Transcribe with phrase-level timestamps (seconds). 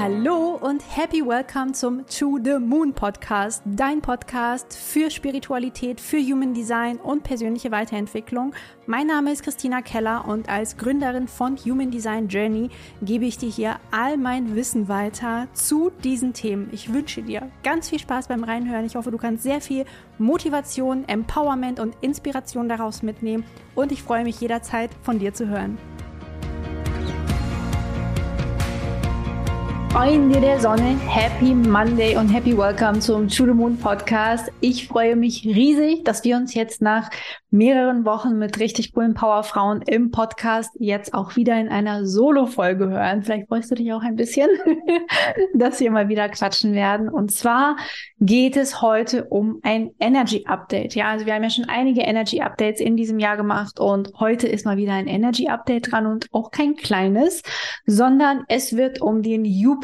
[0.00, 6.54] Hallo und happy welcome zum To the Moon Podcast, dein Podcast für Spiritualität, für Human
[6.54, 8.54] Design und persönliche Weiterentwicklung.
[8.86, 12.70] Mein Name ist Christina Keller und als Gründerin von Human Design Journey
[13.02, 16.70] gebe ich dir hier all mein Wissen weiter zu diesen Themen.
[16.72, 18.86] Ich wünsche dir ganz viel Spaß beim Reinhören.
[18.86, 19.84] Ich hoffe, du kannst sehr viel
[20.16, 23.44] Motivation, Empowerment und Inspiration daraus mitnehmen
[23.74, 25.76] und ich freue mich jederzeit von dir zu hören.
[29.92, 34.48] Freunde der Sonne, Happy Monday und Happy Welcome zum To the Moon Podcast.
[34.60, 37.10] Ich freue mich riesig, dass wir uns jetzt nach
[37.50, 43.24] mehreren Wochen mit richtig coolen Powerfrauen im Podcast jetzt auch wieder in einer Solo-Folge hören.
[43.24, 44.48] Vielleicht freust du dich auch ein bisschen,
[45.54, 47.08] dass wir mal wieder quatschen werden.
[47.08, 47.76] Und zwar
[48.20, 50.94] geht es heute um ein Energy Update.
[50.94, 54.46] Ja, also wir haben ja schon einige Energy Updates in diesem Jahr gemacht und heute
[54.46, 57.42] ist mal wieder ein Energy Update dran und auch kein kleines,
[57.86, 59.79] sondern es wird um den Jupiter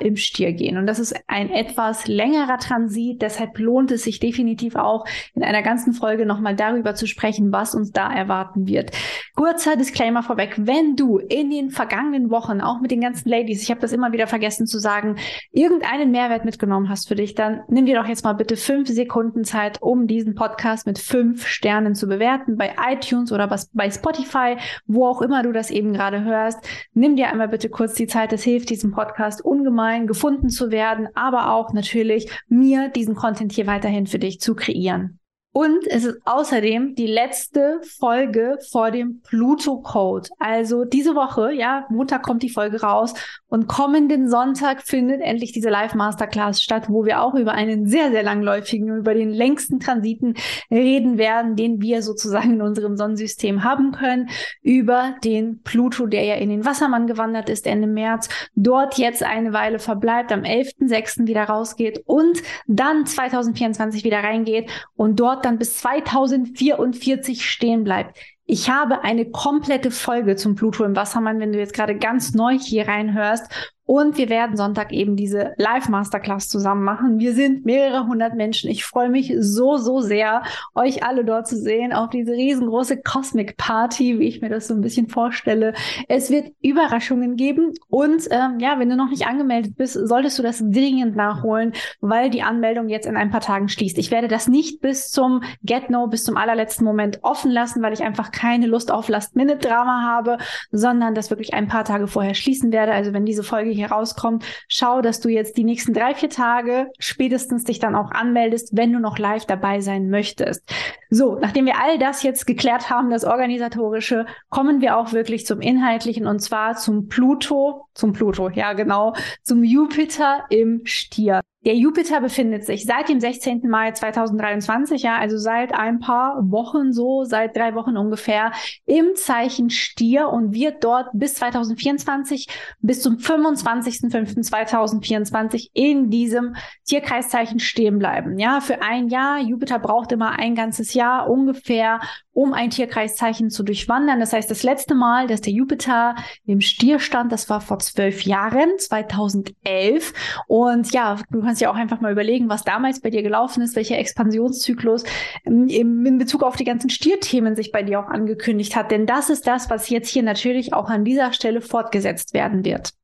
[0.00, 0.76] im Stier gehen.
[0.76, 3.22] Und das ist ein etwas längerer Transit.
[3.22, 5.04] Deshalb lohnt es sich definitiv auch
[5.34, 8.90] in einer ganzen Folge nochmal darüber zu sprechen, was uns da erwarten wird.
[9.34, 10.54] Kurzer Disclaimer vorweg.
[10.58, 14.12] Wenn du in den vergangenen Wochen, auch mit den ganzen Ladies, ich habe das immer
[14.12, 15.16] wieder vergessen zu sagen,
[15.52, 19.44] irgendeinen Mehrwert mitgenommen hast für dich, dann nimm dir doch jetzt mal bitte fünf Sekunden
[19.44, 25.06] Zeit, um diesen Podcast mit fünf Sternen zu bewerten bei iTunes oder bei Spotify, wo
[25.06, 26.58] auch immer du das eben gerade hörst.
[26.94, 28.32] Nimm dir einmal bitte kurz die Zeit.
[28.32, 33.66] Das hilft diesem Podcast ungemein gefunden zu werden, aber auch natürlich mir diesen Content hier
[33.66, 35.18] weiterhin für dich zu kreieren.
[35.52, 40.30] Und es ist außerdem die letzte Folge vor dem Pluto Code.
[40.38, 43.12] Also diese Woche, ja, Montag kommt die Folge raus
[43.48, 48.10] und kommenden Sonntag findet endlich diese Live Masterclass statt, wo wir auch über einen sehr,
[48.10, 50.36] sehr langläufigen, über den längsten Transiten
[50.70, 54.30] reden werden, den wir sozusagen in unserem Sonnensystem haben können,
[54.62, 59.52] über den Pluto, der ja in den Wassermann gewandert ist Ende März, dort jetzt eine
[59.52, 61.26] Weile verbleibt, am 11.06.
[61.26, 68.18] wieder rausgeht und dann 2024 wieder reingeht und dort dann bis 2044 stehen bleibt.
[68.44, 72.58] Ich habe eine komplette Folge zum Pluto im Wassermann, wenn du jetzt gerade ganz neu
[72.58, 77.18] hier reinhörst und wir werden Sonntag eben diese Live-Masterclass zusammen machen.
[77.18, 78.70] Wir sind mehrere hundert Menschen.
[78.70, 80.44] Ich freue mich so, so sehr,
[80.74, 84.72] euch alle dort zu sehen, auf diese riesengroße Cosmic Party, wie ich mir das so
[84.72, 85.74] ein bisschen vorstelle.
[86.08, 87.74] Es wird Überraschungen geben.
[87.90, 92.30] Und ähm, ja, wenn du noch nicht angemeldet bist, solltest du das dringend nachholen, weil
[92.30, 93.98] die Anmeldung jetzt in ein paar Tagen schließt.
[93.98, 97.92] Ich werde das nicht bis zum Get No, bis zum allerletzten Moment offen lassen, weil
[97.92, 100.38] ich einfach keine Lust auf Last-Minute-Drama habe,
[100.70, 102.92] sondern das wirklich ein paar Tage vorher schließen werde.
[102.92, 106.90] Also wenn diese Folge hier rauskommt, schau, dass du jetzt die nächsten drei, vier Tage
[106.98, 110.62] spätestens dich dann auch anmeldest, wenn du noch live dabei sein möchtest.
[111.10, 115.60] So, nachdem wir all das jetzt geklärt haben, das Organisatorische, kommen wir auch wirklich zum
[115.60, 121.40] Inhaltlichen und zwar zum Pluto, zum Pluto, ja genau, zum Jupiter im Stier.
[121.64, 123.68] Der Jupiter befindet sich seit dem 16.
[123.68, 128.50] Mai 2023, ja, also seit ein paar Wochen so, seit drei Wochen ungefähr,
[128.84, 132.48] im Zeichen Stier und wird dort bis 2024,
[132.80, 138.40] bis zum 25.05.2024 in diesem Tierkreiszeichen stehen bleiben.
[138.40, 139.38] Ja, für ein Jahr.
[139.38, 142.00] Jupiter braucht immer ein ganzes Jahr ungefähr,
[142.32, 144.18] um ein Tierkreiszeichen zu durchwandern.
[144.18, 148.22] Das heißt, das letzte Mal, dass der Jupiter im Stier stand, das war vor zwölf
[148.22, 150.12] Jahren, 2011.
[150.48, 153.76] Und ja, du kannst ja auch einfach mal überlegen, was damals bei dir gelaufen ist,
[153.76, 155.04] welcher Expansionszyklus
[155.44, 158.90] ähm, in Bezug auf die ganzen Stierthemen sich bei dir auch angekündigt hat.
[158.90, 162.94] Denn das ist das, was jetzt hier natürlich auch an dieser Stelle fortgesetzt werden wird.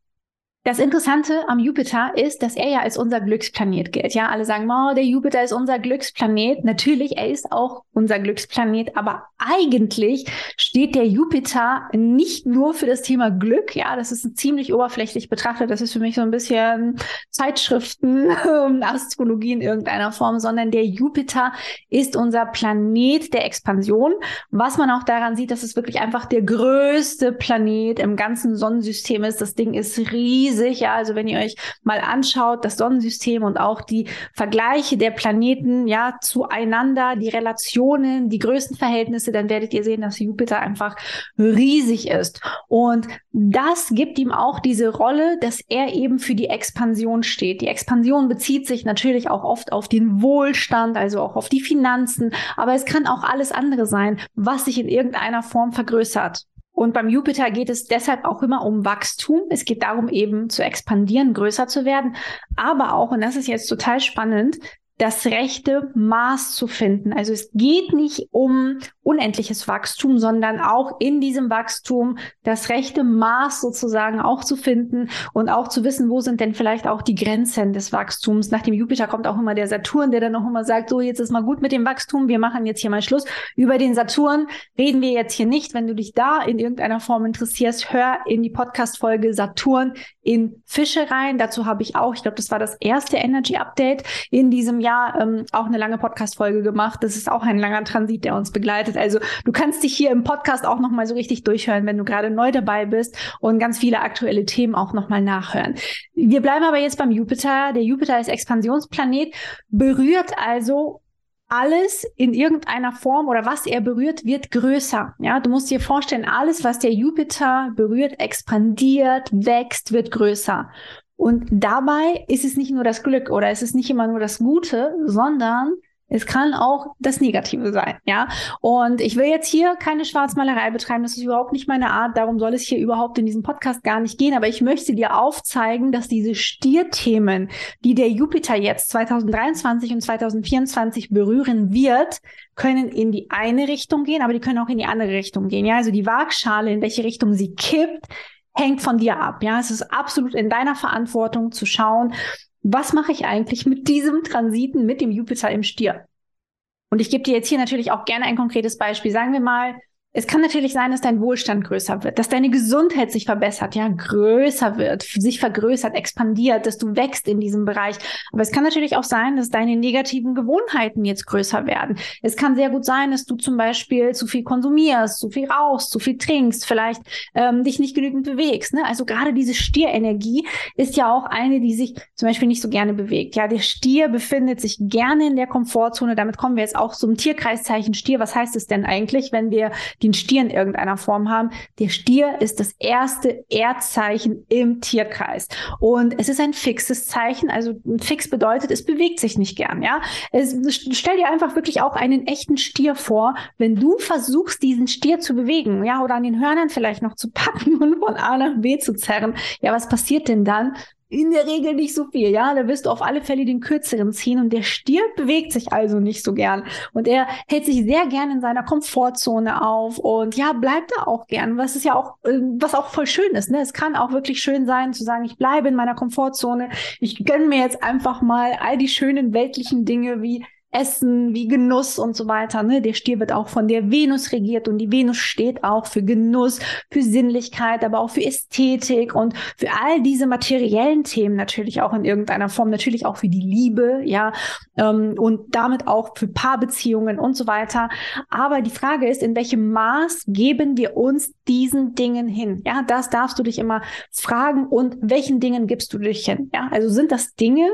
[0.68, 4.12] Das Interessante am Jupiter ist, dass er ja als unser Glücksplanet gilt.
[4.12, 6.62] Ja, alle sagen, oh, der Jupiter ist unser Glücksplanet.
[6.62, 10.26] Natürlich, er ist auch unser Glücksplanet, aber eigentlich
[10.58, 13.74] steht der Jupiter nicht nur für das Thema Glück.
[13.74, 15.70] Ja, das ist ziemlich oberflächlich betrachtet.
[15.70, 16.96] Das ist für mich so ein bisschen
[17.30, 18.30] Zeitschriften,
[18.82, 21.54] Astrologie in irgendeiner Form, sondern der Jupiter
[21.88, 24.12] ist unser Planet der Expansion.
[24.50, 29.24] Was man auch daran sieht, dass es wirklich einfach der größte Planet im ganzen Sonnensystem
[29.24, 29.40] ist.
[29.40, 30.80] Das Ding ist riesig riesig.
[30.80, 35.86] Ja, also wenn ihr euch mal anschaut, das Sonnensystem und auch die Vergleiche der Planeten,
[35.86, 40.96] ja, zueinander, die Relationen, die Größenverhältnisse, dann werdet ihr sehen, dass Jupiter einfach
[41.38, 42.40] riesig ist.
[42.68, 47.60] Und das gibt ihm auch diese Rolle, dass er eben für die Expansion steht.
[47.60, 52.32] Die Expansion bezieht sich natürlich auch oft auf den Wohlstand, also auch auf die Finanzen,
[52.56, 56.44] aber es kann auch alles andere sein, was sich in irgendeiner Form vergrößert.
[56.78, 59.42] Und beim Jupiter geht es deshalb auch immer um Wachstum.
[59.50, 62.14] Es geht darum, eben zu expandieren, größer zu werden.
[62.54, 64.58] Aber auch, und das ist jetzt total spannend,
[64.98, 67.12] das rechte Maß zu finden.
[67.12, 73.60] Also es geht nicht um unendliches Wachstum, sondern auch in diesem Wachstum das rechte Maß
[73.60, 77.72] sozusagen auch zu finden und auch zu wissen, wo sind denn vielleicht auch die Grenzen
[77.72, 78.50] des Wachstums.
[78.50, 81.20] Nach dem Jupiter kommt auch immer der Saturn, der dann auch immer sagt, so jetzt
[81.20, 83.24] ist mal gut mit dem Wachstum, wir machen jetzt hier mal Schluss.
[83.54, 85.74] Über den Saturn reden wir jetzt hier nicht.
[85.74, 91.10] Wenn du dich da in irgendeiner Form interessierst, hör in die Podcast-Folge Saturn in Fische
[91.10, 91.38] rein.
[91.38, 94.87] Dazu habe ich auch, ich glaube, das war das erste Energy Update in diesem Jahr,
[95.20, 97.00] ähm, auch eine lange Podcast-Folge gemacht.
[97.02, 98.96] Das ist auch ein langer Transit, der uns begleitet.
[98.96, 102.30] Also du kannst dich hier im Podcast auch nochmal so richtig durchhören, wenn du gerade
[102.30, 105.74] neu dabei bist und ganz viele aktuelle Themen auch nochmal nachhören.
[106.14, 107.72] Wir bleiben aber jetzt beim Jupiter.
[107.72, 109.34] Der Jupiter ist Expansionsplanet,
[109.68, 111.02] berührt also
[111.48, 115.14] alles in irgendeiner Form oder was er berührt, wird größer.
[115.18, 120.70] Ja, du musst dir vorstellen, alles, was der Jupiter berührt, expandiert, wächst, wird größer.
[121.18, 124.38] Und dabei ist es nicht nur das Glück oder es ist nicht immer nur das
[124.38, 125.74] Gute, sondern
[126.10, 128.28] es kann auch das Negative sein, ja.
[128.60, 131.02] Und ich will jetzt hier keine Schwarzmalerei betreiben.
[131.02, 132.16] Das ist überhaupt nicht meine Art.
[132.16, 134.32] Darum soll es hier überhaupt in diesem Podcast gar nicht gehen.
[134.32, 137.50] Aber ich möchte dir aufzeigen, dass diese Stierthemen,
[137.84, 142.20] die der Jupiter jetzt 2023 und 2024 berühren wird,
[142.54, 145.66] können in die eine Richtung gehen, aber die können auch in die andere Richtung gehen.
[145.66, 148.06] Ja, also die Waagschale, in welche Richtung sie kippt,
[148.58, 149.42] hängt von dir ab.
[149.42, 152.14] Ja, es ist absolut in deiner Verantwortung zu schauen,
[152.62, 156.06] was mache ich eigentlich mit diesem Transiten mit dem Jupiter im Stier?
[156.90, 159.12] Und ich gebe dir jetzt hier natürlich auch gerne ein konkretes Beispiel.
[159.12, 159.76] Sagen wir mal,
[160.14, 163.88] es kann natürlich sein, dass dein Wohlstand größer wird, dass deine Gesundheit sich verbessert, ja,
[163.88, 167.96] größer wird, sich vergrößert, expandiert, dass du wächst in diesem Bereich.
[168.32, 171.98] Aber es kann natürlich auch sein, dass deine negativen Gewohnheiten jetzt größer werden.
[172.22, 175.90] Es kann sehr gut sein, dass du zum Beispiel zu viel konsumierst, zu viel rauchst,
[175.90, 177.02] zu viel trinkst, vielleicht
[177.34, 178.72] ähm, dich nicht genügend bewegst.
[178.72, 178.86] Ne?
[178.86, 182.94] Also gerade diese Stierenergie ist ja auch eine, die sich zum Beispiel nicht so gerne
[182.94, 183.36] bewegt.
[183.36, 186.14] Ja, der Stier befindet sich gerne in der Komfortzone.
[186.14, 188.18] Damit kommen wir jetzt auch zum Tierkreiszeichen Stier.
[188.20, 189.70] Was heißt es denn eigentlich, wenn wir
[190.02, 191.50] die einen Stier in irgendeiner Form haben.
[191.78, 195.48] Der Stier ist das erste Erdzeichen im Tierkreis.
[195.80, 197.50] Und es ist ein fixes Zeichen.
[197.50, 200.00] Also fix bedeutet, es bewegt sich nicht gern, ja.
[200.32, 200.56] Es,
[200.92, 205.34] stell dir einfach wirklich auch einen echten Stier vor, wenn du versuchst, diesen Stier zu
[205.34, 208.78] bewegen, ja, oder an den Hörnern vielleicht noch zu packen und von A nach B
[208.78, 209.34] zu zerren.
[209.60, 210.76] Ja, was passiert denn dann?
[211.08, 212.54] In der Regel nicht so viel, ja.
[212.54, 216.00] Da wirst du auf alle Fälle den kürzeren ziehen und der Stier bewegt sich also
[216.00, 216.64] nicht so gern.
[216.92, 221.26] Und er hält sich sehr gern in seiner Komfortzone auf und ja, bleibt da auch
[221.26, 223.60] gern, was ist ja auch, äh, was auch voll schön ist, ne.
[223.60, 226.68] Es kann auch wirklich schön sein, zu sagen, ich bleibe in meiner Komfortzone.
[227.00, 231.98] Ich gönne mir jetzt einfach mal all die schönen weltlichen Dinge wie Essen, wie Genuss
[231.98, 232.62] und so weiter.
[232.62, 232.82] Ne?
[232.82, 236.60] Der Stier wird auch von der Venus regiert und die Venus steht auch für Genuss,
[236.90, 242.04] für Sinnlichkeit, aber auch für Ästhetik und für all diese materiellen Themen natürlich auch in
[242.04, 244.32] irgendeiner Form, natürlich auch für die Liebe, ja,
[244.76, 247.88] ähm, und damit auch für Paarbeziehungen und so weiter.
[248.28, 252.62] Aber die Frage ist, in welchem Maß geben wir uns diesen Dingen hin?
[252.66, 253.80] Ja, das darfst du dich immer
[254.12, 256.50] fragen und welchen Dingen gibst du dich hin?
[256.52, 257.70] Ja, also sind das Dinge,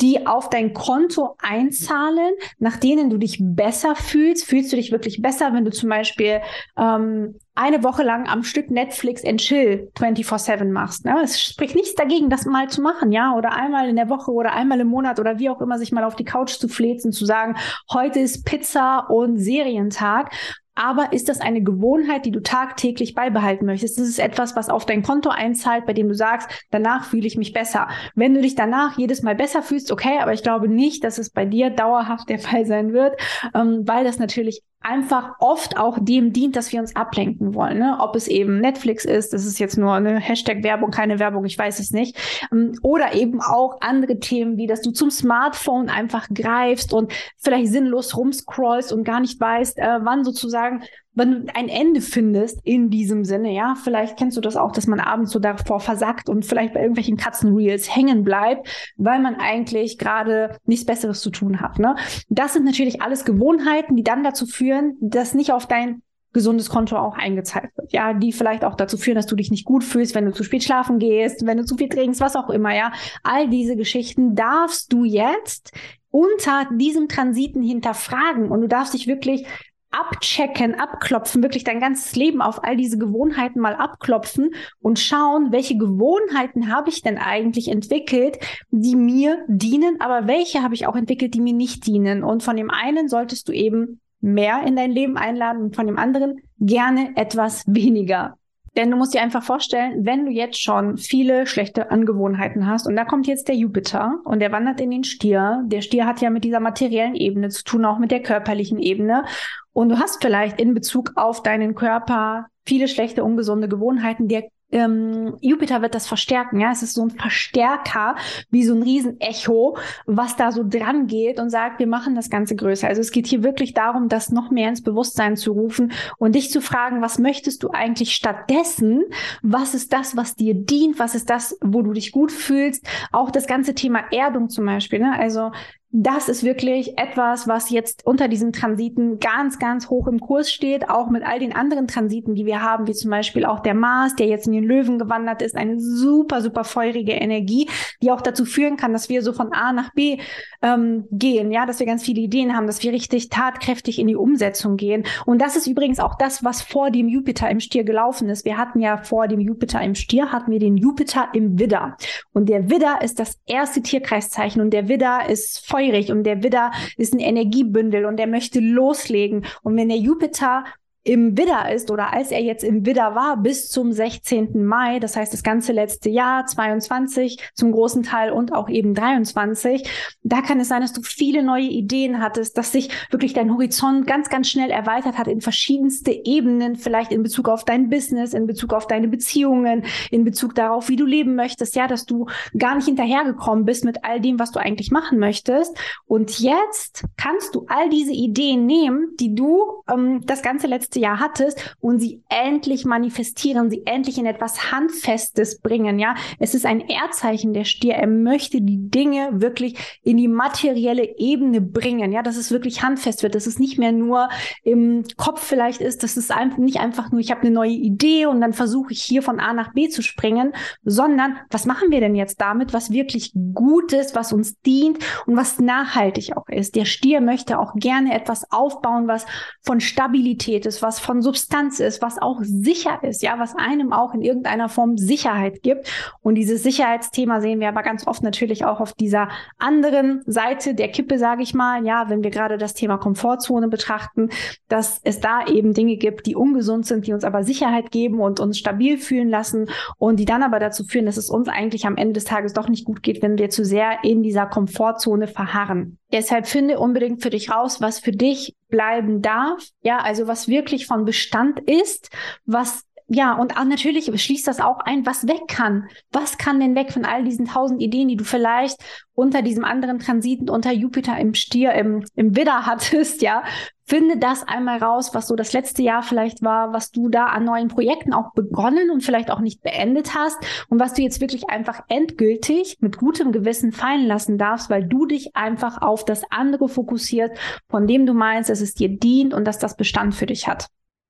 [0.00, 4.46] die auf dein Konto einzahlen, nach denen du dich besser fühlst.
[4.46, 6.40] Fühlst du dich wirklich besser, wenn du zum Beispiel
[6.76, 11.04] ähm, eine Woche lang am Stück Netflix and Chill 24-7 machst.
[11.04, 11.16] Ne?
[11.24, 14.52] Es spricht nichts dagegen, das mal zu machen, ja, oder einmal in der Woche oder
[14.52, 17.24] einmal im Monat oder wie auch immer sich mal auf die Couch zu flezen, zu
[17.24, 17.56] sagen,
[17.92, 20.30] heute ist Pizza und Serientag
[20.78, 23.98] aber ist das eine Gewohnheit, die du tagtäglich beibehalten möchtest?
[23.98, 27.52] Ist etwas, was auf dein Konto einzahlt, bei dem du sagst, danach fühle ich mich
[27.52, 27.88] besser.
[28.14, 31.30] Wenn du dich danach jedes Mal besser fühlst, okay, aber ich glaube nicht, dass es
[31.30, 33.20] bei dir dauerhaft der Fall sein wird,
[33.56, 37.78] ähm, weil das natürlich einfach oft auch dem dient, dass wir uns ablenken wollen.
[37.78, 37.98] Ne?
[38.00, 41.80] Ob es eben Netflix ist, das ist jetzt nur eine Hashtag-Werbung, keine Werbung, ich weiß
[41.80, 42.16] es nicht.
[42.52, 47.68] Ähm, oder eben auch andere Themen, wie dass du zum Smartphone einfach greifst und vielleicht
[47.68, 50.82] sinnlos rumscrollst und gar nicht weißt, äh, wann sozusagen
[51.18, 54.86] wenn du ein Ende findest in diesem Sinne, ja, vielleicht kennst du das auch, dass
[54.86, 59.98] man abends so davor versackt und vielleicht bei irgendwelchen Katzenreels hängen bleibt, weil man eigentlich
[59.98, 61.78] gerade nichts Besseres zu tun hat.
[61.78, 61.96] Ne?
[62.28, 66.96] Das sind natürlich alles Gewohnheiten, die dann dazu führen, dass nicht auf dein gesundes Konto
[66.96, 67.92] auch eingezahlt wird.
[67.92, 70.44] Ja, die vielleicht auch dazu führen, dass du dich nicht gut fühlst, wenn du zu
[70.44, 72.92] spät schlafen gehst, wenn du zu viel trinkst, was auch immer, ja.
[73.24, 75.72] All diese Geschichten darfst du jetzt
[76.10, 79.46] unter diesem Transiten hinterfragen und du darfst dich wirklich
[79.90, 85.76] abchecken, abklopfen, wirklich dein ganzes Leben auf all diese Gewohnheiten mal abklopfen und schauen, welche
[85.76, 88.38] Gewohnheiten habe ich denn eigentlich entwickelt,
[88.70, 92.22] die mir dienen, aber welche habe ich auch entwickelt, die mir nicht dienen.
[92.22, 95.98] Und von dem einen solltest du eben mehr in dein Leben einladen und von dem
[95.98, 98.37] anderen gerne etwas weniger.
[98.76, 102.96] Denn du musst dir einfach vorstellen, wenn du jetzt schon viele schlechte Angewohnheiten hast und
[102.96, 105.62] da kommt jetzt der Jupiter und der wandert in den Stier.
[105.66, 109.24] Der Stier hat ja mit dieser materiellen Ebene zu tun, auch mit der körperlichen Ebene.
[109.72, 114.28] Und du hast vielleicht in Bezug auf deinen Körper viele schlechte, ungesunde Gewohnheiten.
[114.28, 116.70] Der ähm, Jupiter wird das verstärken, ja.
[116.70, 118.16] Es ist so ein Verstärker,
[118.50, 122.54] wie so ein Riesenecho, was da so dran geht und sagt, wir machen das Ganze
[122.54, 122.86] größer.
[122.86, 126.50] Also es geht hier wirklich darum, das noch mehr ins Bewusstsein zu rufen und dich
[126.50, 129.04] zu fragen, was möchtest du eigentlich stattdessen?
[129.42, 130.98] Was ist das, was dir dient?
[130.98, 132.86] Was ist das, wo du dich gut fühlst?
[133.10, 135.18] Auch das ganze Thema Erdung zum Beispiel, ne?
[135.18, 135.50] Also
[135.90, 140.90] das ist wirklich etwas, was jetzt unter diesen Transiten ganz, ganz hoch im Kurs steht,
[140.90, 144.14] auch mit all den anderen Transiten, die wir haben, wie zum Beispiel auch der Mars,
[144.14, 147.70] der jetzt in den Löwen gewandert ist, eine super, super feurige Energie,
[148.02, 150.18] die auch dazu führen kann, dass wir so von A nach B
[150.60, 154.16] ähm, gehen, ja, dass wir ganz viele Ideen haben, dass wir richtig tatkräftig in die
[154.16, 155.04] Umsetzung gehen.
[155.24, 158.44] Und das ist übrigens auch das, was vor dem Jupiter im Stier gelaufen ist.
[158.44, 161.96] Wir hatten ja vor dem Jupiter im Stier, hatten wir den Jupiter im Widder.
[162.34, 166.42] Und der Widder ist das erste Tierkreiszeichen und der Widder ist voll feurig und der
[166.42, 169.44] Widder ist ein Energiebündel und der möchte loslegen.
[169.62, 170.64] Und wenn der Jupiter
[171.08, 174.64] im Widder ist oder als er jetzt im Widder war bis zum 16.
[174.64, 179.88] Mai, das heißt das ganze letzte Jahr 22 zum großen Teil und auch eben 23,
[180.22, 184.06] da kann es sein, dass du viele neue Ideen hattest, dass sich wirklich dein Horizont
[184.06, 188.46] ganz, ganz schnell erweitert hat in verschiedenste Ebenen, vielleicht in Bezug auf dein Business, in
[188.46, 192.26] Bezug auf deine Beziehungen, in Bezug darauf, wie du leben möchtest, ja, dass du
[192.58, 195.76] gar nicht hinterhergekommen bist mit all dem, was du eigentlich machen möchtest.
[196.06, 201.00] Und jetzt kannst du all diese Ideen nehmen, die du ähm, das ganze letzte letzte
[201.00, 206.14] Jahr hattest und sie endlich manifestieren, sie endlich in etwas Handfestes bringen, ja.
[206.38, 207.94] Es ist ein Erdzeichen der Stier.
[207.94, 213.22] Er möchte die Dinge wirklich in die materielle Ebene bringen, ja, dass es wirklich handfest
[213.22, 214.28] wird, dass es nicht mehr nur
[214.62, 218.26] im Kopf vielleicht ist, dass es einfach nicht einfach nur, ich habe eine neue Idee
[218.26, 220.52] und dann versuche ich hier von A nach B zu springen,
[220.84, 225.36] sondern was machen wir denn jetzt damit, was wirklich gut ist, was uns dient und
[225.36, 226.74] was nachhaltig auch ist.
[226.74, 229.26] Der Stier möchte auch gerne etwas aufbauen, was
[229.62, 234.14] von Stabilität ist, was von Substanz ist, was auch sicher ist, ja, was einem auch
[234.14, 235.90] in irgendeiner Form Sicherheit gibt.
[236.22, 239.28] Und dieses Sicherheitsthema sehen wir aber ganz oft natürlich auch auf dieser
[239.58, 244.30] anderen Seite der Kippe, sage ich mal, ja, wenn wir gerade das Thema Komfortzone betrachten,
[244.68, 248.40] dass es da eben Dinge gibt, die ungesund sind, die uns aber Sicherheit geben und
[248.40, 249.68] uns stabil fühlen lassen
[249.98, 252.68] und die dann aber dazu führen, dass es uns eigentlich am Ende des Tages doch
[252.68, 255.98] nicht gut geht, wenn wir zu sehr in dieser Komfortzone verharren.
[256.10, 259.62] Deshalb finde unbedingt für dich raus, was für dich bleiben darf.
[259.82, 262.10] Ja, also was wirklich von Bestand ist,
[262.46, 265.88] was ja, und natürlich schließt das auch ein, was weg kann.
[266.12, 268.76] Was kann denn weg von all diesen tausend Ideen, die du vielleicht
[269.14, 273.42] unter diesem anderen Transiten, unter Jupiter im Stier, im, im Widder hattest, ja?
[273.86, 277.44] Finde das einmal raus, was so das letzte Jahr vielleicht war, was du da an
[277.44, 280.36] neuen Projekten auch begonnen und vielleicht auch nicht beendet hast
[280.68, 285.06] und was du jetzt wirklich einfach endgültig mit gutem Gewissen fallen lassen darfst, weil du
[285.06, 287.32] dich einfach auf das andere fokussierst,
[287.70, 290.68] von dem du meinst, dass es dir dient und dass das Bestand für dich hat.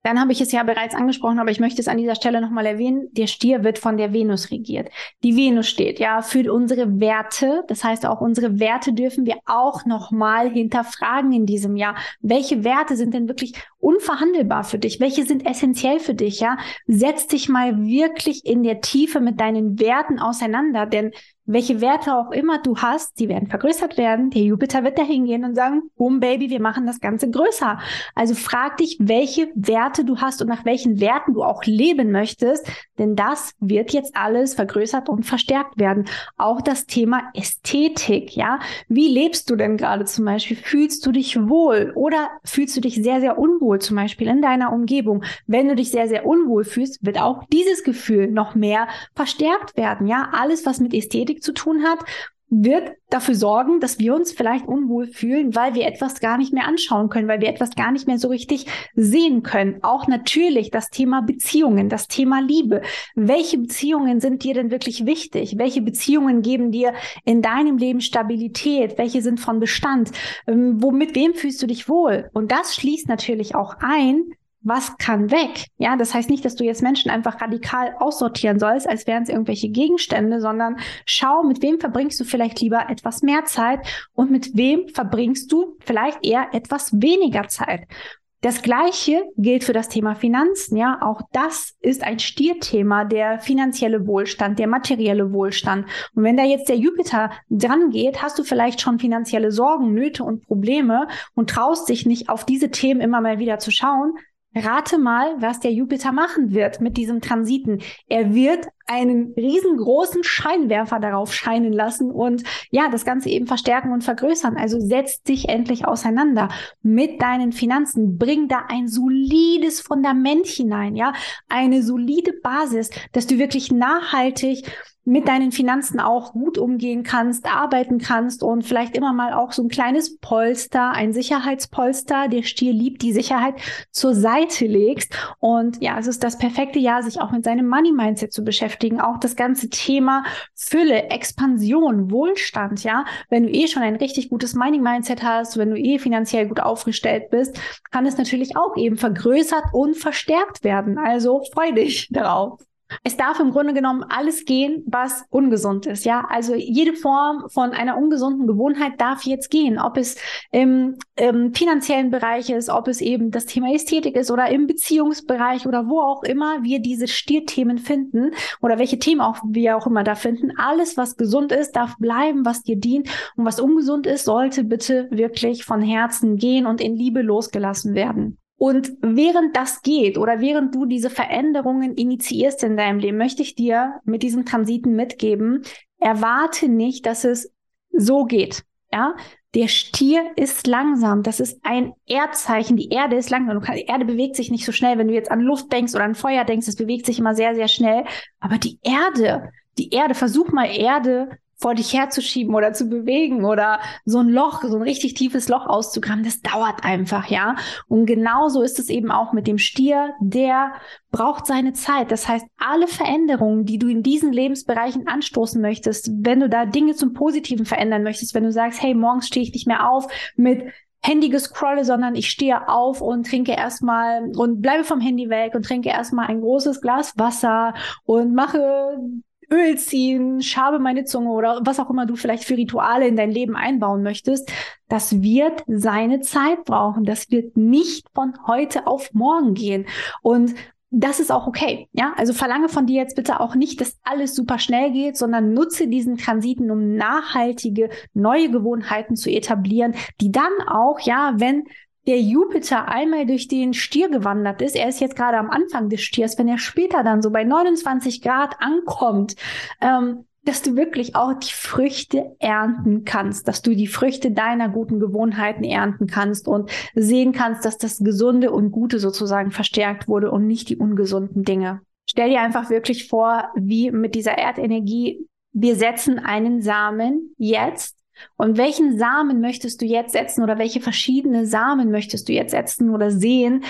[0.09, 2.65] Dann habe ich es ja bereits angesprochen, aber ich möchte es an dieser Stelle nochmal
[2.65, 3.09] erwähnen.
[3.13, 4.89] Der Stier wird von der Venus regiert.
[5.23, 7.63] Die Venus steht ja für unsere Werte.
[7.69, 11.95] Das heißt, auch unsere Werte dürfen wir auch nochmal hinterfragen in diesem Jahr.
[12.23, 14.99] Welche Werte sind denn wirklich unverhandelbar für dich?
[14.99, 16.41] Welche sind essentiell für dich?
[16.41, 21.13] Ja, setz dich mal wirklich in der Tiefe mit deinen Werten auseinander, denn
[21.51, 24.29] welche Werte auch immer du hast, die werden vergrößert werden.
[24.29, 27.79] Der Jupiter wird da hingehen und sagen, boom, Baby, wir machen das Ganze größer.
[28.15, 32.67] Also frag dich, welche Werte du hast und nach welchen Werten du auch leben möchtest,
[32.99, 36.07] denn das wird jetzt alles vergrößert und verstärkt werden.
[36.37, 38.59] Auch das Thema Ästhetik, ja.
[38.89, 40.57] Wie lebst du denn gerade zum Beispiel?
[40.57, 44.73] Fühlst du dich wohl oder fühlst du dich sehr, sehr unwohl zum Beispiel in deiner
[44.73, 45.25] Umgebung?
[45.47, 50.07] Wenn du dich sehr, sehr unwohl fühlst, wird auch dieses Gefühl noch mehr verstärkt werden,
[50.07, 50.29] ja.
[50.33, 52.05] Alles, was mit Ästhetik zu tun hat,
[52.51, 56.67] wird dafür sorgen, dass wir uns vielleicht unwohl fühlen, weil wir etwas gar nicht mehr
[56.67, 59.79] anschauen können, weil wir etwas gar nicht mehr so richtig sehen können.
[59.83, 62.83] Auch natürlich das Thema Beziehungen, das Thema Liebe.
[63.15, 65.59] Welche Beziehungen sind dir denn wirklich wichtig?
[65.59, 68.97] Welche Beziehungen geben dir in deinem Leben Stabilität?
[68.97, 70.11] Welche sind von Bestand?
[70.47, 72.31] Ähm, womit wem fühlst du dich wohl?
[72.33, 74.25] Und das schließt natürlich auch ein,
[74.69, 75.67] was kann weg?
[75.79, 79.29] Ja, das heißt nicht, dass du jetzt Menschen einfach radikal aussortieren sollst, als wären es
[79.29, 83.81] irgendwelche Gegenstände, sondern schau, mit wem verbringst du vielleicht lieber etwas mehr Zeit
[84.13, 87.87] und mit wem verbringst du vielleicht eher etwas weniger Zeit.
[88.41, 90.77] Das Gleiche gilt für das Thema Finanzen.
[90.77, 95.87] Ja, auch das ist ein Stierthema, der finanzielle Wohlstand, der materielle Wohlstand.
[96.15, 100.23] Und wenn da jetzt der Jupiter dran geht, hast du vielleicht schon finanzielle Sorgen, Nöte
[100.23, 104.15] und Probleme und traust dich nicht auf diese Themen immer mal wieder zu schauen,
[104.55, 107.81] Rate mal, was der Jupiter machen wird mit diesem Transiten.
[108.09, 114.03] Er wird einen riesengroßen Scheinwerfer darauf scheinen lassen und ja, das Ganze eben verstärken und
[114.03, 114.57] vergrößern.
[114.57, 116.49] Also setz dich endlich auseinander
[116.83, 118.17] mit deinen Finanzen.
[118.17, 121.13] Bring da ein solides Fundament hinein, ja,
[121.49, 124.65] eine solide Basis, dass du wirklich nachhaltig
[125.09, 129.63] mit deinen Finanzen auch gut umgehen kannst, arbeiten kannst und vielleicht immer mal auch so
[129.63, 133.55] ein kleines Polster, ein Sicherheitspolster, der Stier liebt die Sicherheit,
[133.91, 135.15] zur Seite legst.
[135.39, 139.01] Und ja, es ist das perfekte Jahr, sich auch mit seinem Money Mindset zu beschäftigen.
[139.01, 140.25] Auch das ganze Thema
[140.55, 143.07] Fülle, Expansion, Wohlstand, ja.
[143.31, 146.61] Wenn du eh schon ein richtig gutes Money Mindset hast, wenn du eh finanziell gut
[146.61, 147.59] aufgestellt bist,
[147.91, 150.99] kann es natürlich auch eben vergrößert und verstärkt werden.
[150.99, 152.61] Also freu dich darauf.
[153.03, 156.05] Es darf im Grunde genommen alles gehen, was ungesund ist.
[156.05, 159.79] Ja, also jede Form von einer ungesunden Gewohnheit darf jetzt gehen.
[159.79, 160.17] Ob es
[160.51, 165.67] im, im finanziellen Bereich ist, ob es eben das Thema Ästhetik ist oder im Beziehungsbereich
[165.67, 170.05] oder wo auch immer wir diese Stierthemen finden oder welche Themen auch wir auch immer
[170.05, 170.53] da finden.
[170.57, 175.09] Alles, was gesund ist, darf bleiben, was dir dient und was ungesund ist, sollte bitte
[175.11, 178.39] wirklich von Herzen gehen und in Liebe losgelassen werden.
[178.59, 183.55] Und während das geht oder während du diese Veränderungen initiierst in deinem Leben, möchte ich
[183.55, 185.63] dir mit diesem Transiten mitgeben,
[185.99, 187.53] erwarte nicht, dass es
[187.93, 188.65] so geht.
[188.93, 189.15] Ja,
[189.55, 191.23] der Stier ist langsam.
[191.23, 192.77] Das ist ein Erdzeichen.
[192.77, 193.63] Die Erde ist langsam.
[193.75, 194.99] Die Erde bewegt sich nicht so schnell.
[194.99, 197.55] Wenn du jetzt an Luft denkst oder an Feuer denkst, es bewegt sich immer sehr,
[197.55, 198.05] sehr schnell.
[198.41, 203.81] Aber die Erde, die Erde, versuch mal Erde vor dich herzuschieben oder zu bewegen oder
[204.05, 207.57] so ein Loch, so ein richtig tiefes Loch auszugraben, das dauert einfach, ja.
[207.89, 210.73] Und genauso ist es eben auch mit dem Stier, der
[211.11, 212.13] braucht seine Zeit.
[212.13, 216.95] Das heißt, alle Veränderungen, die du in diesen Lebensbereichen anstoßen möchtest, wenn du da Dinge
[216.95, 220.65] zum Positiven verändern möchtest, wenn du sagst, hey, morgens stehe ich nicht mehr auf mit
[221.01, 225.65] Handy gescrolle, sondern ich stehe auf und trinke erstmal und bleibe vom Handy weg und
[225.65, 227.75] trinke erstmal ein großes Glas Wasser
[228.05, 228.99] und mache
[229.51, 233.31] Öl ziehen, schabe meine Zunge oder was auch immer du vielleicht für Rituale in dein
[233.31, 234.51] Leben einbauen möchtest,
[234.89, 237.05] das wird seine Zeit brauchen.
[237.05, 239.87] Das wird nicht von heute auf morgen gehen.
[240.23, 240.55] Und
[240.91, 241.89] das ist auch okay.
[241.93, 245.53] Ja, also verlange von dir jetzt bitte auch nicht, dass alles super schnell geht, sondern
[245.53, 251.65] nutze diesen Transiten, um nachhaltige neue Gewohnheiten zu etablieren, die dann auch, ja, wenn
[252.09, 256.01] der Jupiter einmal durch den Stier gewandert ist, er ist jetzt gerade am Anfang des
[256.01, 259.37] Stiers, wenn er später dann so bei 29 Grad ankommt,
[259.83, 265.01] ähm, dass du wirklich auch die Früchte ernten kannst, dass du die Früchte deiner guten
[265.01, 270.47] Gewohnheiten ernten kannst und sehen kannst, dass das Gesunde und Gute sozusagen verstärkt wurde und
[270.47, 271.83] nicht die ungesunden Dinge.
[272.09, 277.98] Stell dir einfach wirklich vor, wie mit dieser Erdenergie, wir setzen einen Samen jetzt
[278.37, 282.91] und welchen Samen möchtest du jetzt setzen oder welche verschiedene Samen möchtest du jetzt setzen
[282.91, 283.65] oder sehen,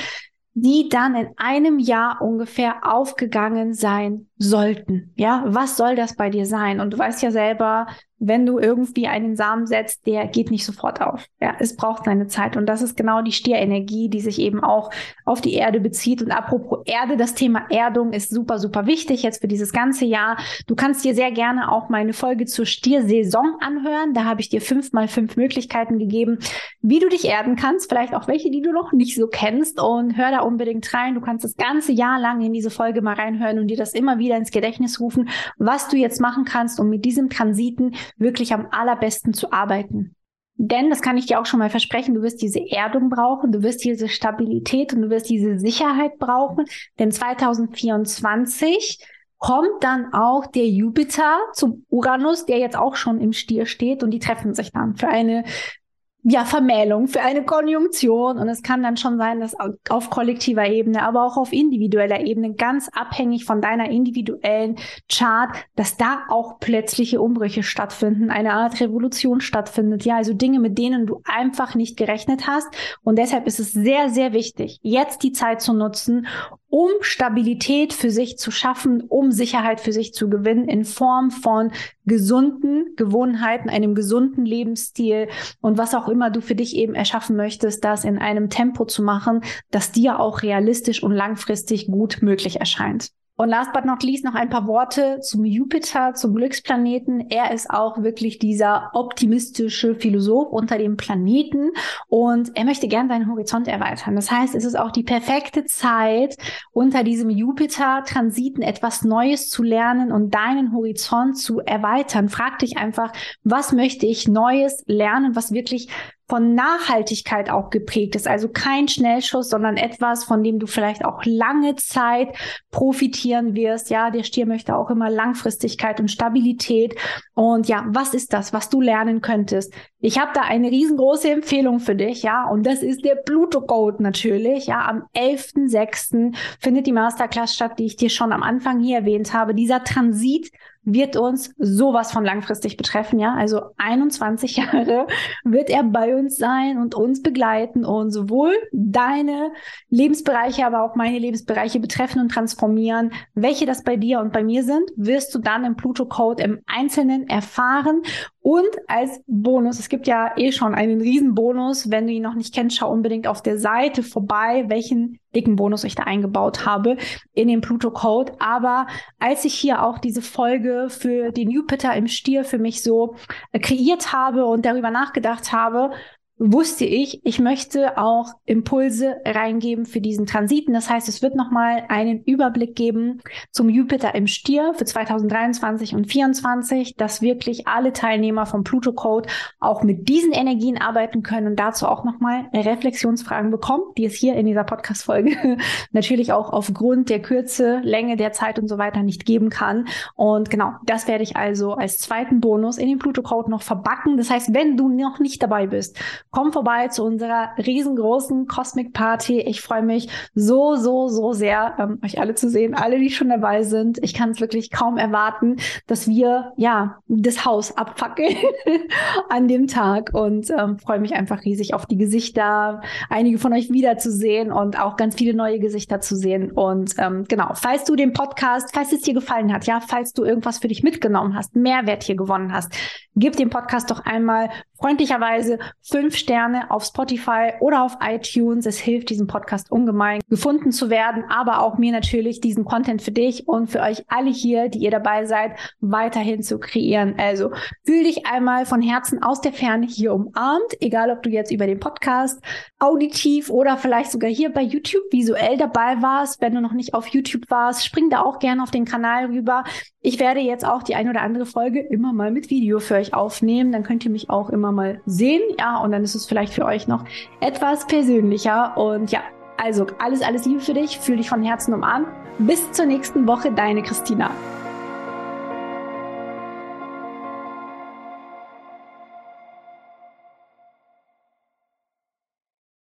[0.54, 5.12] die dann in einem Jahr ungefähr aufgegangen sein sollten.
[5.16, 6.80] Ja, was soll das bei dir sein?
[6.80, 7.86] Und du weißt ja selber,
[8.20, 11.26] wenn du irgendwie einen Samen setzt, der geht nicht sofort auf.
[11.40, 12.56] Ja, es braucht seine Zeit.
[12.56, 14.90] Und das ist genau die Stierenergie, die sich eben auch
[15.24, 16.22] auf die Erde bezieht.
[16.22, 20.36] Und apropos Erde, das Thema Erdung ist super, super wichtig jetzt für dieses ganze Jahr.
[20.66, 24.14] Du kannst dir sehr gerne auch meine Folge zur Stiersaison anhören.
[24.14, 26.38] Da habe ich dir fünf mal fünf Möglichkeiten gegeben,
[26.82, 27.88] wie du dich erden kannst.
[27.88, 29.80] Vielleicht auch welche, die du noch nicht so kennst.
[29.80, 31.14] Und hör da unbedingt rein.
[31.14, 34.18] Du kannst das ganze Jahr lang in diese Folge mal reinhören und dir das immer
[34.18, 38.68] wieder ins Gedächtnis rufen, was du jetzt machen kannst, um mit diesem Transiten wirklich am
[38.70, 40.14] allerbesten zu arbeiten.
[40.60, 43.62] Denn, das kann ich dir auch schon mal versprechen, du wirst diese Erdung brauchen, du
[43.62, 46.64] wirst diese Stabilität und du wirst diese Sicherheit brauchen.
[46.98, 48.98] Denn 2024
[49.38, 54.10] kommt dann auch der Jupiter zum Uranus, der jetzt auch schon im Stier steht und
[54.10, 55.44] die treffen sich dann für eine
[56.30, 58.38] ja, Vermählung, für eine Konjunktion.
[58.38, 59.56] Und es kann dann schon sein, dass
[59.88, 64.76] auf kollektiver Ebene, aber auch auf individueller Ebene, ganz abhängig von deiner individuellen
[65.10, 70.04] Chart, dass da auch plötzliche Umbrüche stattfinden, eine Art Revolution stattfindet.
[70.04, 72.68] Ja, also Dinge, mit denen du einfach nicht gerechnet hast.
[73.02, 76.26] Und deshalb ist es sehr, sehr wichtig, jetzt die Zeit zu nutzen,
[76.70, 81.72] um Stabilität für sich zu schaffen, um Sicherheit für sich zu gewinnen in Form von
[82.04, 85.28] gesunden Gewohnheiten, einem gesunden Lebensstil
[85.60, 89.02] und was auch immer du für dich eben erschaffen möchtest, das in einem Tempo zu
[89.02, 93.10] machen, das dir auch realistisch und langfristig gut möglich erscheint.
[93.40, 97.30] Und last but not least noch ein paar Worte zum Jupiter, zum Glücksplaneten.
[97.30, 101.70] Er ist auch wirklich dieser optimistische Philosoph unter dem Planeten
[102.08, 104.16] und er möchte gern seinen Horizont erweitern.
[104.16, 106.36] Das heißt, es ist auch die perfekte Zeit,
[106.72, 112.28] unter diesem Jupiter-Transiten etwas Neues zu lernen und deinen Horizont zu erweitern.
[112.28, 113.12] Frag dich einfach,
[113.44, 115.90] was möchte ich Neues lernen, was wirklich
[116.28, 118.28] von Nachhaltigkeit auch geprägt ist.
[118.28, 122.36] Also kein Schnellschuss, sondern etwas, von dem du vielleicht auch lange Zeit
[122.70, 123.88] profitieren wirst.
[123.88, 126.94] Ja, der Stier möchte auch immer Langfristigkeit und Stabilität.
[127.34, 129.72] Und ja, was ist das, was du lernen könntest?
[130.00, 134.00] Ich habe da eine riesengroße Empfehlung für dich, ja, und das ist der Pluto Code
[134.00, 134.66] natürlich.
[134.66, 136.36] Ja, am 11.06.
[136.60, 139.54] findet die Masterclass statt, die ich dir schon am Anfang hier erwähnt habe.
[139.54, 140.52] Dieser Transit
[140.92, 143.34] wird uns sowas von langfristig betreffen, ja.
[143.34, 145.06] Also 21 Jahre
[145.44, 149.50] wird er bei uns sein und uns begleiten und sowohl deine
[149.90, 153.12] Lebensbereiche, aber auch meine Lebensbereiche betreffen und transformieren.
[153.34, 156.60] Welche das bei dir und bei mir sind, wirst du dann im Pluto Code im
[156.66, 158.02] Einzelnen erfahren.
[158.40, 161.90] Und als Bonus, es gibt ja eh schon einen riesen Bonus.
[161.90, 165.84] Wenn du ihn noch nicht kennst, schau unbedingt auf der Seite vorbei, welchen dicken Bonus
[165.84, 166.96] ich da eingebaut habe
[167.34, 168.32] in den Pluto Code.
[168.38, 168.86] Aber
[169.18, 173.16] als ich hier auch diese Folge für den Jupiter im Stier für mich so
[173.52, 175.90] äh, kreiert habe und darüber nachgedacht habe,
[176.38, 180.72] wusste ich, ich möchte auch Impulse reingeben für diesen Transiten.
[180.72, 183.20] Das heißt, es wird nochmal einen Überblick geben
[183.50, 189.28] zum Jupiter im Stier für 2023 und 2024, dass wirklich alle Teilnehmer vom Pluto Code
[189.58, 194.34] auch mit diesen Energien arbeiten können und dazu auch nochmal Reflexionsfragen bekommen, die es hier
[194.34, 195.58] in dieser Podcast-Folge
[195.92, 199.86] natürlich auch aufgrund der Kürze, Länge der Zeit und so weiter nicht geben kann.
[200.14, 204.16] Und genau, das werde ich also als zweiten Bonus in den Pluto Code noch verbacken.
[204.16, 205.98] Das heißt, wenn du noch nicht dabei bist,
[206.30, 209.40] Komm vorbei zu unserer riesengroßen Cosmic Party.
[209.40, 213.28] Ich freue mich so, so, so sehr, ähm, euch alle zu sehen, alle, die schon
[213.30, 213.98] dabei sind.
[214.02, 218.36] Ich kann es wirklich kaum erwarten, dass wir ja das Haus abfackeln
[219.30, 223.70] an dem Tag und ähm, freue mich einfach riesig auf die Gesichter, einige von euch
[223.70, 226.50] wiederzusehen und auch ganz viele neue Gesichter zu sehen.
[226.50, 230.24] Und ähm, genau, falls du den Podcast, falls es dir gefallen hat, ja, falls du
[230.24, 232.74] irgendwas für dich mitgenommen hast, Mehrwert hier gewonnen hast,
[233.16, 238.66] gib dem Podcast doch einmal freundlicherweise fünf Sterne auf Spotify oder auf iTunes.
[238.66, 243.10] Es hilft diesem Podcast ungemein gefunden zu werden, aber auch mir natürlich diesen Content für
[243.10, 247.14] dich und für euch alle hier, die ihr dabei seid, weiterhin zu kreieren.
[247.18, 247.50] Also
[247.84, 251.66] fühl dich einmal von Herzen aus der Ferne hier umarmt, egal ob du jetzt über
[251.66, 252.40] den Podcast
[252.78, 256.40] auditiv oder vielleicht sogar hier bei YouTube visuell dabei warst.
[256.40, 259.64] Wenn du noch nicht auf YouTube warst, spring da auch gerne auf den Kanal rüber.
[260.00, 263.14] Ich werde jetzt auch die ein oder andere Folge immer mal mit Video für euch
[263.14, 263.72] aufnehmen.
[263.72, 265.42] Dann könnt ihr mich auch immer mal sehen.
[265.58, 267.04] Ja, und dann ist es vielleicht für euch noch
[267.40, 268.76] etwas persönlicher.
[268.76, 269.22] Und ja,
[269.56, 271.00] also alles, alles Liebe für dich.
[271.00, 272.06] Fühl dich von Herzen umarmt.
[272.38, 274.30] Bis zur nächsten Woche, deine Christina.